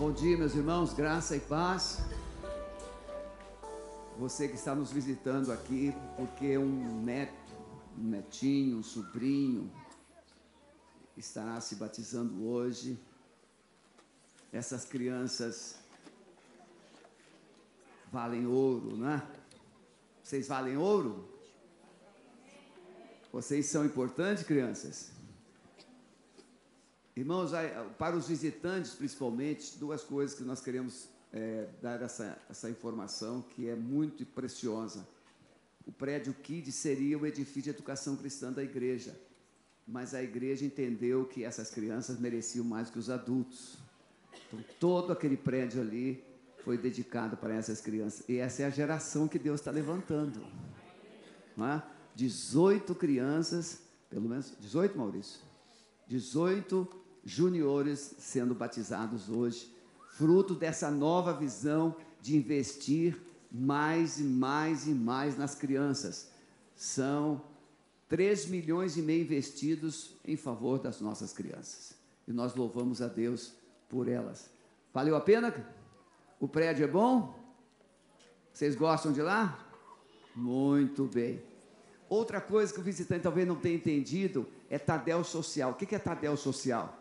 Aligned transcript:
Bom 0.00 0.12
dia, 0.12 0.34
meus 0.34 0.54
irmãos, 0.54 0.94
graça 0.94 1.36
e 1.36 1.40
paz. 1.40 1.98
Você 4.18 4.48
que 4.48 4.54
está 4.54 4.74
nos 4.74 4.90
visitando 4.90 5.52
aqui, 5.52 5.94
porque 6.16 6.56
um 6.56 7.02
neto, 7.02 7.52
um 7.98 8.04
netinho, 8.04 8.78
um 8.78 8.82
sobrinho 8.82 9.70
estará 11.18 11.60
se 11.60 11.74
batizando 11.74 12.48
hoje. 12.48 12.98
Essas 14.50 14.86
crianças 14.86 15.78
valem 18.10 18.46
ouro, 18.46 18.96
né? 18.96 19.22
Vocês 20.22 20.48
valem 20.48 20.78
ouro? 20.78 21.28
Vocês 23.30 23.66
são 23.66 23.84
importantes, 23.84 24.44
crianças? 24.44 25.19
Irmãos, 27.20 27.50
para 27.98 28.16
os 28.16 28.28
visitantes 28.28 28.94
principalmente, 28.94 29.76
duas 29.78 30.02
coisas 30.02 30.34
que 30.34 30.42
nós 30.42 30.62
queremos 30.62 31.06
é, 31.30 31.68
dar 31.82 32.00
essa, 32.00 32.38
essa 32.48 32.70
informação 32.70 33.42
que 33.42 33.68
é 33.68 33.76
muito 33.76 34.24
preciosa. 34.24 35.06
O 35.86 35.92
prédio 35.92 36.32
KID 36.32 36.72
seria 36.72 37.18
o 37.18 37.26
edifício 37.26 37.60
de 37.60 37.70
educação 37.70 38.16
cristã 38.16 38.50
da 38.50 38.64
igreja, 38.64 39.20
mas 39.86 40.14
a 40.14 40.22
igreja 40.22 40.64
entendeu 40.64 41.26
que 41.26 41.44
essas 41.44 41.68
crianças 41.68 42.18
mereciam 42.18 42.64
mais 42.64 42.88
que 42.88 42.98
os 42.98 43.10
adultos. 43.10 43.76
Então, 44.46 44.64
todo 44.78 45.12
aquele 45.12 45.36
prédio 45.36 45.82
ali 45.82 46.24
foi 46.64 46.78
dedicado 46.78 47.36
para 47.36 47.52
essas 47.52 47.82
crianças. 47.82 48.26
E 48.30 48.38
essa 48.38 48.62
é 48.62 48.64
a 48.64 48.70
geração 48.70 49.28
que 49.28 49.38
Deus 49.38 49.60
está 49.60 49.70
levantando. 49.70 50.40
Não 51.54 51.66
é? 51.66 51.82
18 52.14 52.94
crianças, 52.94 53.82
pelo 54.08 54.26
menos, 54.26 54.54
18, 54.58 54.96
Maurício? 54.96 55.50
18 56.08 56.99
juniores 57.24 58.14
sendo 58.18 58.54
batizados 58.54 59.28
hoje, 59.28 59.72
fruto 60.10 60.54
dessa 60.54 60.90
nova 60.90 61.32
visão 61.32 61.94
de 62.20 62.36
investir 62.36 63.20
mais 63.50 64.20
e 64.20 64.24
mais 64.24 64.86
e 64.86 64.90
mais 64.90 65.36
nas 65.36 65.54
crianças. 65.54 66.30
São 66.76 67.42
3 68.08 68.46
milhões 68.46 68.96
e 68.96 69.02
meio 69.02 69.22
investidos 69.22 70.16
em 70.24 70.36
favor 70.36 70.78
das 70.78 71.00
nossas 71.00 71.32
crianças. 71.32 71.94
E 72.26 72.32
nós 72.32 72.54
louvamos 72.54 73.00
a 73.02 73.06
Deus 73.06 73.52
por 73.88 74.08
elas. 74.08 74.50
Valeu 74.92 75.16
a 75.16 75.20
pena? 75.20 75.54
O 76.38 76.48
prédio 76.48 76.84
é 76.84 76.88
bom? 76.88 77.38
Vocês 78.52 78.74
gostam 78.74 79.12
de 79.12 79.22
lá? 79.22 79.66
Muito 80.34 81.04
bem. 81.04 81.42
Outra 82.08 82.40
coisa 82.40 82.72
que 82.72 82.80
o 82.80 82.82
visitante 82.82 83.22
talvez 83.22 83.46
não 83.46 83.56
tenha 83.56 83.76
entendido 83.76 84.46
é 84.68 84.78
Tadel 84.78 85.22
Social. 85.22 85.70
O 85.70 85.74
que 85.74 85.94
é 85.94 85.98
Tadel 85.98 86.36
Social? 86.36 86.99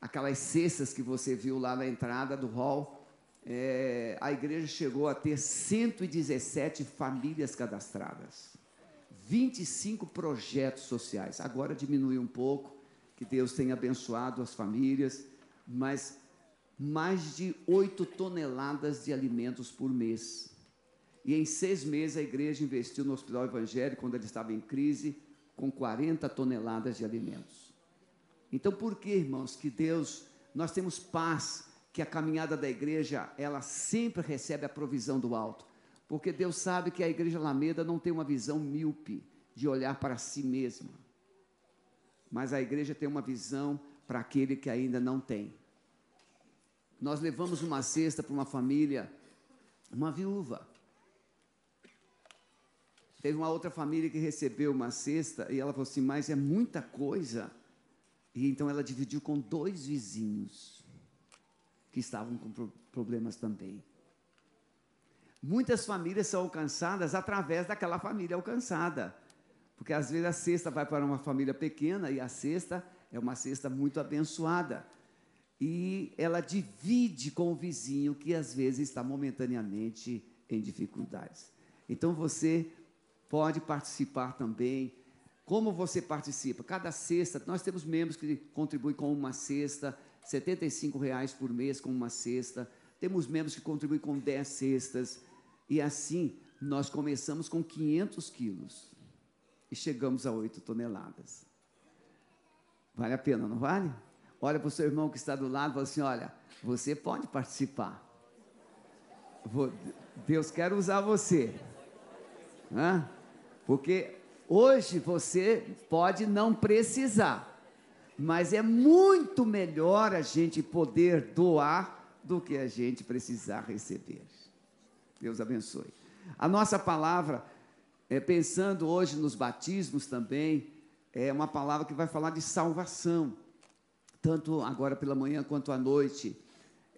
Aquelas 0.00 0.38
cestas 0.38 0.92
que 0.92 1.02
você 1.02 1.34
viu 1.34 1.58
lá 1.58 1.74
na 1.74 1.86
entrada 1.86 2.36
do 2.36 2.46
hall, 2.46 3.06
é, 3.44 4.18
a 4.20 4.32
igreja 4.32 4.66
chegou 4.66 5.08
a 5.08 5.14
ter 5.14 5.38
117 5.38 6.84
famílias 6.84 7.54
cadastradas, 7.54 8.50
25 9.26 10.06
projetos 10.06 10.82
sociais. 10.84 11.40
Agora 11.40 11.74
diminuiu 11.74 12.20
um 12.20 12.26
pouco, 12.26 12.76
que 13.14 13.24
Deus 13.24 13.52
tenha 13.52 13.74
abençoado 13.74 14.42
as 14.42 14.54
famílias, 14.54 15.24
mas 15.66 16.18
mais 16.78 17.36
de 17.36 17.54
8 17.66 18.04
toneladas 18.04 19.04
de 19.04 19.12
alimentos 19.12 19.70
por 19.70 19.90
mês. 19.90 20.50
E 21.24 21.34
em 21.34 21.44
seis 21.44 21.82
meses 21.82 22.16
a 22.16 22.22
igreja 22.22 22.62
investiu 22.62 23.04
no 23.04 23.12
hospital 23.12 23.46
evangélico, 23.46 24.02
quando 24.02 24.14
ele 24.14 24.24
estava 24.24 24.52
em 24.52 24.60
crise, 24.60 25.16
com 25.56 25.70
40 25.70 26.28
toneladas 26.28 26.98
de 26.98 27.04
alimentos. 27.04 27.65
Então, 28.56 28.72
por 28.72 28.96
que, 28.96 29.10
irmãos, 29.10 29.54
que 29.54 29.68
Deus, 29.68 30.24
nós 30.54 30.72
temos 30.72 30.98
paz, 30.98 31.68
que 31.92 32.00
a 32.00 32.06
caminhada 32.06 32.56
da 32.56 32.66
igreja, 32.66 33.30
ela 33.36 33.60
sempre 33.60 34.22
recebe 34.22 34.64
a 34.64 34.68
provisão 34.68 35.20
do 35.20 35.34
alto? 35.34 35.66
Porque 36.08 36.32
Deus 36.32 36.56
sabe 36.56 36.90
que 36.90 37.04
a 37.04 37.08
igreja 37.08 37.36
Alameda 37.36 37.84
não 37.84 37.98
tem 37.98 38.10
uma 38.10 38.24
visão 38.24 38.58
míope 38.58 39.22
de 39.54 39.68
olhar 39.68 40.00
para 40.00 40.16
si 40.16 40.42
mesma. 40.42 40.88
Mas 42.32 42.54
a 42.54 42.62
igreja 42.62 42.94
tem 42.94 43.06
uma 43.06 43.20
visão 43.20 43.78
para 44.06 44.20
aquele 44.20 44.56
que 44.56 44.70
ainda 44.70 44.98
não 44.98 45.20
tem. 45.20 45.54
Nós 46.98 47.20
levamos 47.20 47.60
uma 47.60 47.82
cesta 47.82 48.22
para 48.22 48.32
uma 48.32 48.46
família, 48.46 49.12
uma 49.92 50.10
viúva. 50.10 50.66
Teve 53.20 53.36
uma 53.36 53.50
outra 53.50 53.70
família 53.70 54.08
que 54.08 54.18
recebeu 54.18 54.72
uma 54.72 54.90
cesta 54.90 55.52
e 55.52 55.60
ela 55.60 55.74
falou 55.74 55.82
assim: 55.82 56.00
Mas 56.00 56.30
é 56.30 56.34
muita 56.34 56.80
coisa. 56.80 57.52
E 58.36 58.50
então 58.50 58.68
ela 58.68 58.84
dividiu 58.84 59.18
com 59.18 59.40
dois 59.40 59.86
vizinhos 59.86 60.84
que 61.90 62.00
estavam 62.00 62.36
com 62.36 62.70
problemas 62.92 63.34
também. 63.36 63.82
Muitas 65.42 65.86
famílias 65.86 66.26
são 66.26 66.42
alcançadas 66.42 67.14
através 67.14 67.66
daquela 67.66 67.98
família 67.98 68.36
alcançada. 68.36 69.16
Porque 69.74 69.94
às 69.94 70.10
vezes 70.10 70.26
a 70.26 70.32
cesta 70.32 70.70
vai 70.70 70.84
para 70.84 71.02
uma 71.02 71.18
família 71.18 71.54
pequena 71.54 72.10
e 72.10 72.20
a 72.20 72.28
cesta 72.28 72.86
é 73.10 73.18
uma 73.18 73.34
cesta 73.34 73.70
muito 73.70 73.98
abençoada. 73.98 74.86
E 75.58 76.12
ela 76.18 76.40
divide 76.40 77.30
com 77.30 77.50
o 77.50 77.56
vizinho 77.56 78.14
que 78.14 78.34
às 78.34 78.52
vezes 78.52 78.90
está 78.90 79.02
momentaneamente 79.02 80.22
em 80.50 80.60
dificuldades. 80.60 81.50
Então 81.88 82.12
você 82.12 82.70
pode 83.30 83.62
participar 83.62 84.32
também 84.32 84.94
como 85.46 85.72
você 85.72 86.02
participa? 86.02 86.64
Cada 86.64 86.90
sexta, 86.90 87.40
nós 87.46 87.62
temos 87.62 87.84
membros 87.84 88.16
que 88.16 88.34
contribuem 88.52 88.94
com 88.94 89.12
uma 89.12 89.32
cesta, 89.32 89.96
R$ 90.30 90.98
reais 91.00 91.32
por 91.32 91.52
mês 91.52 91.80
com 91.80 91.88
uma 91.88 92.10
cesta. 92.10 92.68
Temos 92.98 93.28
membros 93.28 93.54
que 93.54 93.60
contribuem 93.60 94.00
com 94.00 94.18
10 94.18 94.46
cestas. 94.46 95.20
E 95.70 95.80
assim, 95.80 96.36
nós 96.60 96.90
começamos 96.90 97.48
com 97.48 97.62
500 97.62 98.28
quilos 98.28 98.90
e 99.70 99.76
chegamos 99.76 100.26
a 100.26 100.32
8 100.32 100.60
toneladas. 100.62 101.46
Vale 102.92 103.14
a 103.14 103.18
pena, 103.18 103.46
não 103.46 103.58
vale? 103.58 103.94
Olha 104.40 104.58
para 104.58 104.66
o 104.66 104.70
seu 104.70 104.86
irmão 104.86 105.08
que 105.08 105.16
está 105.16 105.36
do 105.36 105.46
lado 105.46 105.70
e 105.70 105.74
fala 105.74 105.82
assim: 105.84 106.00
olha, 106.00 106.34
você 106.60 106.96
pode 106.96 107.28
participar. 107.28 108.02
Deus 110.26 110.50
quer 110.50 110.72
usar 110.72 111.02
você. 111.02 111.54
Hã? 112.72 113.08
Porque 113.64 114.15
Hoje 114.48 115.00
você 115.00 115.64
pode 115.90 116.24
não 116.24 116.54
precisar, 116.54 117.60
mas 118.16 118.52
é 118.52 118.62
muito 118.62 119.44
melhor 119.44 120.14
a 120.14 120.22
gente 120.22 120.62
poder 120.62 121.32
doar 121.34 122.04
do 122.22 122.40
que 122.40 122.56
a 122.56 122.68
gente 122.68 123.02
precisar 123.02 123.64
receber. 123.66 124.22
Deus 125.20 125.40
abençoe. 125.40 125.92
A 126.38 126.46
nossa 126.46 126.78
palavra, 126.78 127.44
é, 128.08 128.20
pensando 128.20 128.86
hoje 128.86 129.16
nos 129.16 129.34
batismos 129.34 130.06
também, 130.06 130.68
é 131.12 131.32
uma 131.32 131.48
palavra 131.48 131.84
que 131.84 131.94
vai 131.94 132.06
falar 132.06 132.30
de 132.30 132.40
salvação, 132.40 133.32
tanto 134.22 134.60
agora 134.62 134.94
pela 134.94 135.14
manhã 135.14 135.42
quanto 135.42 135.72
à 135.72 135.78
noite. 135.78 136.40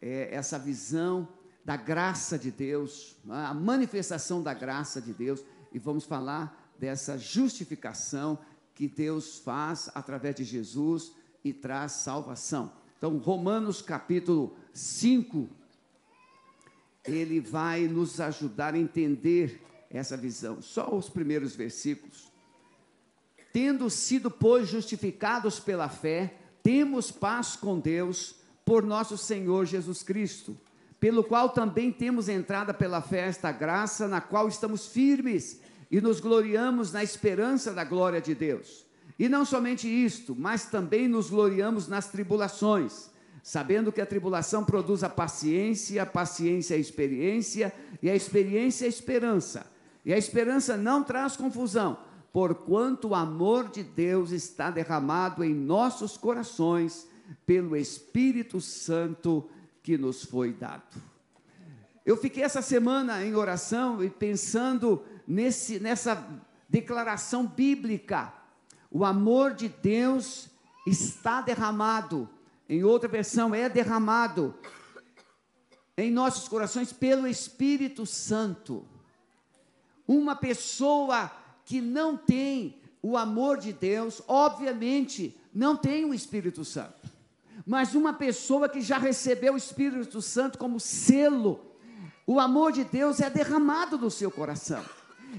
É, 0.03 0.35
essa 0.35 0.59
visão 0.59 1.27
da 1.65 1.77
graça 1.77 2.39
de 2.39 2.51
Deus, 2.51 3.17
a 3.29 3.55
manifestação 3.55 4.43
da 4.43 4.53
graça 4.53 5.01
de 5.01 5.13
Deus, 5.13 5.43
e 5.73 5.79
vamos 5.79 6.05
falar 6.05 6.68
dessa 6.79 7.19
justificação 7.19 8.39
que 8.75 8.87
Deus 8.87 9.39
faz 9.39 9.91
através 9.95 10.37
de 10.37 10.45
Jesus 10.45 11.13
e 11.45 11.53
traz 11.53 11.93
salvação. 11.93 12.73
Então, 12.97 13.17
Romanos 13.19 13.83
capítulo 13.83 14.57
5, 14.73 15.49
ele 17.05 17.41
vai 17.41 17.89
nos 17.89 18.21
ajudar 18.21 18.75
a 18.75 18.79
entender 18.79 19.61
essa 19.91 20.17
visão. 20.17 20.61
Só 20.63 20.95
os 20.95 21.09
primeiros 21.09 21.57
versículos. 21.57 22.31
Tendo 23.53 23.89
sido, 23.89 24.31
pois, 24.31 24.69
justificados 24.69 25.59
pela 25.59 25.89
fé, 25.89 26.35
temos 26.63 27.11
paz 27.11 27.57
com 27.57 27.79
Deus 27.79 28.37
por 28.65 28.83
nosso 28.83 29.17
Senhor 29.17 29.65
Jesus 29.65 30.03
Cristo, 30.03 30.57
pelo 31.01 31.25
qual 31.25 31.49
também 31.49 31.91
temos 31.91 32.29
entrada 32.29 32.75
pela 32.75 33.01
fé 33.01 33.21
esta 33.21 33.51
graça, 33.51 34.07
na 34.07 34.21
qual 34.21 34.47
estamos 34.47 34.87
firmes 34.87 35.61
e 35.91 36.01
nos 36.01 36.21
gloriamos 36.21 36.93
na 36.93 37.03
esperança 37.03 37.73
da 37.73 37.85
glória 37.85 38.21
de 38.21 38.35
Deus. 38.35 38.87
E 39.19 39.29
não 39.29 39.45
somente 39.45 39.89
isto, 39.89 40.35
mas 40.37 40.67
também 40.67 41.09
nos 41.09 41.31
gloriamos 41.31 41.89
nas 41.89 42.09
tribulações, 42.09 43.11
sabendo 43.43 43.91
que 43.91 44.01
a 44.01 44.07
tribulação 44.07 44.65
produz 44.65 45.03
a 45.03 45.09
paciência, 45.09 46.03
a 46.03 46.07
paciência 46.07 46.77
a 46.77 46.79
experiência, 46.79 47.73
e 48.03 48.09
a 48.09 48.15
experiência 48.15 48.87
a 48.87 48.89
esperança. 48.89 49.67
E 50.05 50.13
a 50.13 50.19
esperança 50.19 50.77
não 50.77 51.03
traz 51.03 51.37
confusão, 51.37 51.99
porquanto 52.33 53.09
o 53.09 53.15
amor 53.15 53.69
de 53.69 53.83
Deus 53.83 54.31
está 54.31 54.71
derramado 54.71 55.43
em 55.43 55.55
nossos 55.55 56.17
corações 56.17 57.09
pelo 57.45 57.77
Espírito 57.77 58.61
Santo 58.61 59.49
que 59.83 59.99
nos 59.99 60.25
foi 60.25 60.53
dado. 60.53 61.03
Eu 62.05 62.17
fiquei 62.17 62.43
essa 62.43 62.63
semana 62.63 63.25
em 63.25 63.35
oração 63.35 64.03
e 64.03 64.09
pensando 64.09 65.03
nesse, 65.29 65.79
nessa 65.79 66.27
declaração 66.67 67.47
bíblica. 67.47 68.33
O 68.91 69.05
amor 69.05 69.53
de 69.53 69.69
Deus 69.69 70.49
está 70.87 71.43
derramado. 71.43 72.29
Em 72.67 72.83
outra 72.83 73.09
versão, 73.09 73.55
é 73.55 73.69
derramado. 73.69 74.55
em 75.97 76.11
nossos 76.11 76.49
corações 76.49 76.93
pelo 76.93 77.27
Espírito 77.27 78.07
Santo. 78.07 78.87
Uma 80.07 80.35
pessoa 80.35 81.31
que 81.65 81.81
não 81.83 82.17
tem 82.17 82.81
o 83.03 83.17
amor 83.17 83.59
de 83.59 83.73
Deus, 83.73 84.23
obviamente, 84.27 85.39
não 85.53 85.77
tem 85.77 86.05
o 86.05 86.15
Espírito 86.15 86.65
Santo. 86.65 87.09
Mas 87.67 87.95
uma 87.95 88.15
pessoa 88.15 88.69
que 88.69 88.81
já 88.81 88.97
recebeu 88.97 89.55
o 89.55 89.59
Espírito 89.59 90.23
Santo 90.23 90.57
como 90.57 90.81
selo, 90.81 91.61
o 92.27 92.39
amor 92.39 92.73
de 92.73 92.85
Deus 92.85 93.21
é 93.21 93.29
derramado 93.29 93.99
no 93.99 94.11
seu 94.11 94.31
coração. 94.31 94.83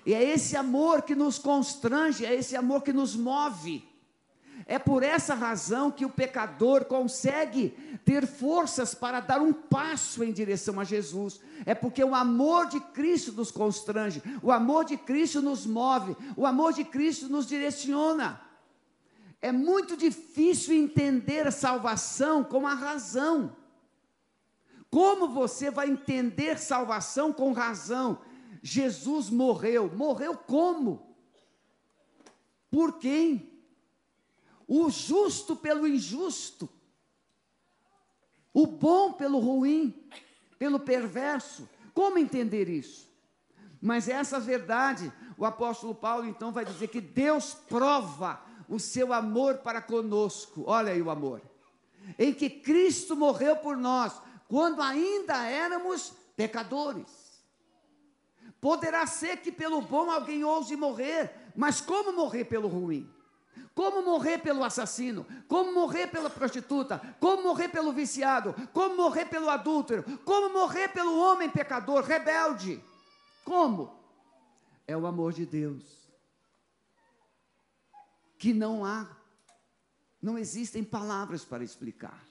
E 0.06 0.14
é 0.14 0.24
esse 0.24 0.56
amor 0.56 1.02
que 1.02 1.16
nos 1.16 1.38
constrange, 1.38 2.26
é 2.26 2.34
esse 2.34 2.56
amor 2.56 2.84
que 2.84 2.94
nos 2.94 3.16
move. 3.16 3.88
É 4.66 4.78
por 4.78 5.02
essa 5.02 5.34
razão 5.34 5.90
que 5.90 6.06
o 6.06 6.10
pecador 6.10 6.86
consegue 6.86 7.70
ter 8.06 8.28
forças 8.28 8.94
para 8.94 9.20
dar 9.20 9.42
um 9.42 9.52
passo 9.52 10.24
em 10.24 10.32
direção 10.32 10.80
a 10.80 10.84
Jesus. 10.84 11.40
É 11.66 11.74
porque 11.74 12.04
o 12.04 12.14
amor 12.14 12.68
de 12.68 12.80
Cristo 12.80 13.32
nos 13.32 13.50
constrange, 13.50 14.22
o 14.44 14.52
amor 14.52 14.86
de 14.86 14.96
Cristo 14.96 15.42
nos 15.42 15.66
move, 15.66 16.16
o 16.38 16.46
amor 16.46 16.74
de 16.74 16.84
Cristo 16.84 17.28
nos 17.30 17.48
direciona. 17.48 18.42
É 19.42 19.52
muito 19.52 19.96
difícil 19.96 20.76
entender 20.76 21.48
a 21.48 21.52
salvação 21.52 22.44
com 22.44 22.68
a 22.68 22.74
razão. 22.74 23.56
Como 24.92 25.28
você 25.30 25.72
vai 25.72 25.90
entender 25.90 26.58
salvação 26.60 27.32
com 27.32 27.54
razão? 27.54 28.20
Jesus 28.62 29.30
morreu. 29.30 29.92
Morreu 29.96 30.38
como? 30.38 31.16
Por 32.70 33.00
quem? 33.00 33.50
o 34.70 34.88
justo 34.92 35.56
pelo 35.56 35.88
injusto, 35.88 36.70
o 38.54 38.68
bom 38.68 39.14
pelo 39.14 39.40
ruim, 39.40 40.08
pelo 40.60 40.80
perverso. 40.80 41.68
Como 41.92 42.20
entender 42.20 42.70
isso? 42.70 43.10
Mas 43.82 44.08
essa 44.08 44.40
verdade, 44.40 45.12
o 45.36 45.44
apóstolo 45.44 45.96
Paulo 45.96 46.28
então 46.28 46.52
vai 46.52 46.64
dizer 46.64 46.88
que 46.88 47.02
Deus 47.02 47.56
prova 47.56 48.40
o 48.68 48.80
seu 48.80 49.12
amor 49.12 49.58
para 49.58 49.82
conosco. 49.82 50.64
Olha 50.68 50.94
aí 50.94 51.02
o 51.02 51.10
amor. 51.10 51.42
Em 52.18 52.32
que 52.32 52.48
Cristo 52.48 53.16
morreu 53.16 53.56
por 53.56 53.76
nós, 53.76 54.22
quando 54.48 54.84
ainda 54.84 55.48
éramos 55.48 56.14
pecadores. 56.36 57.19
Poderá 58.62 59.06
ser 59.06 59.38
que 59.38 59.52
pelo 59.52 59.82
bom 59.82 60.12
alguém 60.12 60.44
ouse 60.44 60.76
morrer, 60.76 61.34
mas 61.56 61.80
como 61.80 62.12
morrer 62.12 62.46
pelo 62.46 62.68
ruim? 62.68 63.10
Como 63.74 64.04
morrer 64.04 64.40
pelo 64.40 64.64
assassino? 64.64 65.26
Como 65.48 65.74
morrer 65.74 66.08
pela 66.08 66.30
prostituta? 66.30 67.00
Como 67.20 67.44
morrer 67.44 67.70
pelo 67.70 67.94
viciado? 67.94 68.54
Como 68.74 68.98
morrer 68.98 69.26
pelo 69.26 69.50
adúltero? 69.50 70.04
Como 70.26 70.52
morrer 70.52 70.90
pelo 70.90 71.18
homem 71.18 71.50
pecador, 71.50 72.04
rebelde? 72.04 72.84
Como? 73.46 73.98
É 74.86 74.98
o 74.98 75.08
amor 75.08 75.32
de 75.32 75.46
Deus. 75.46 75.84
Que 78.38 78.54
não 78.54 78.84
há, 78.84 79.08
não 80.22 80.38
existem 80.38 80.84
palavras 80.84 81.46
para 81.46 81.64
explicar. 81.64 82.26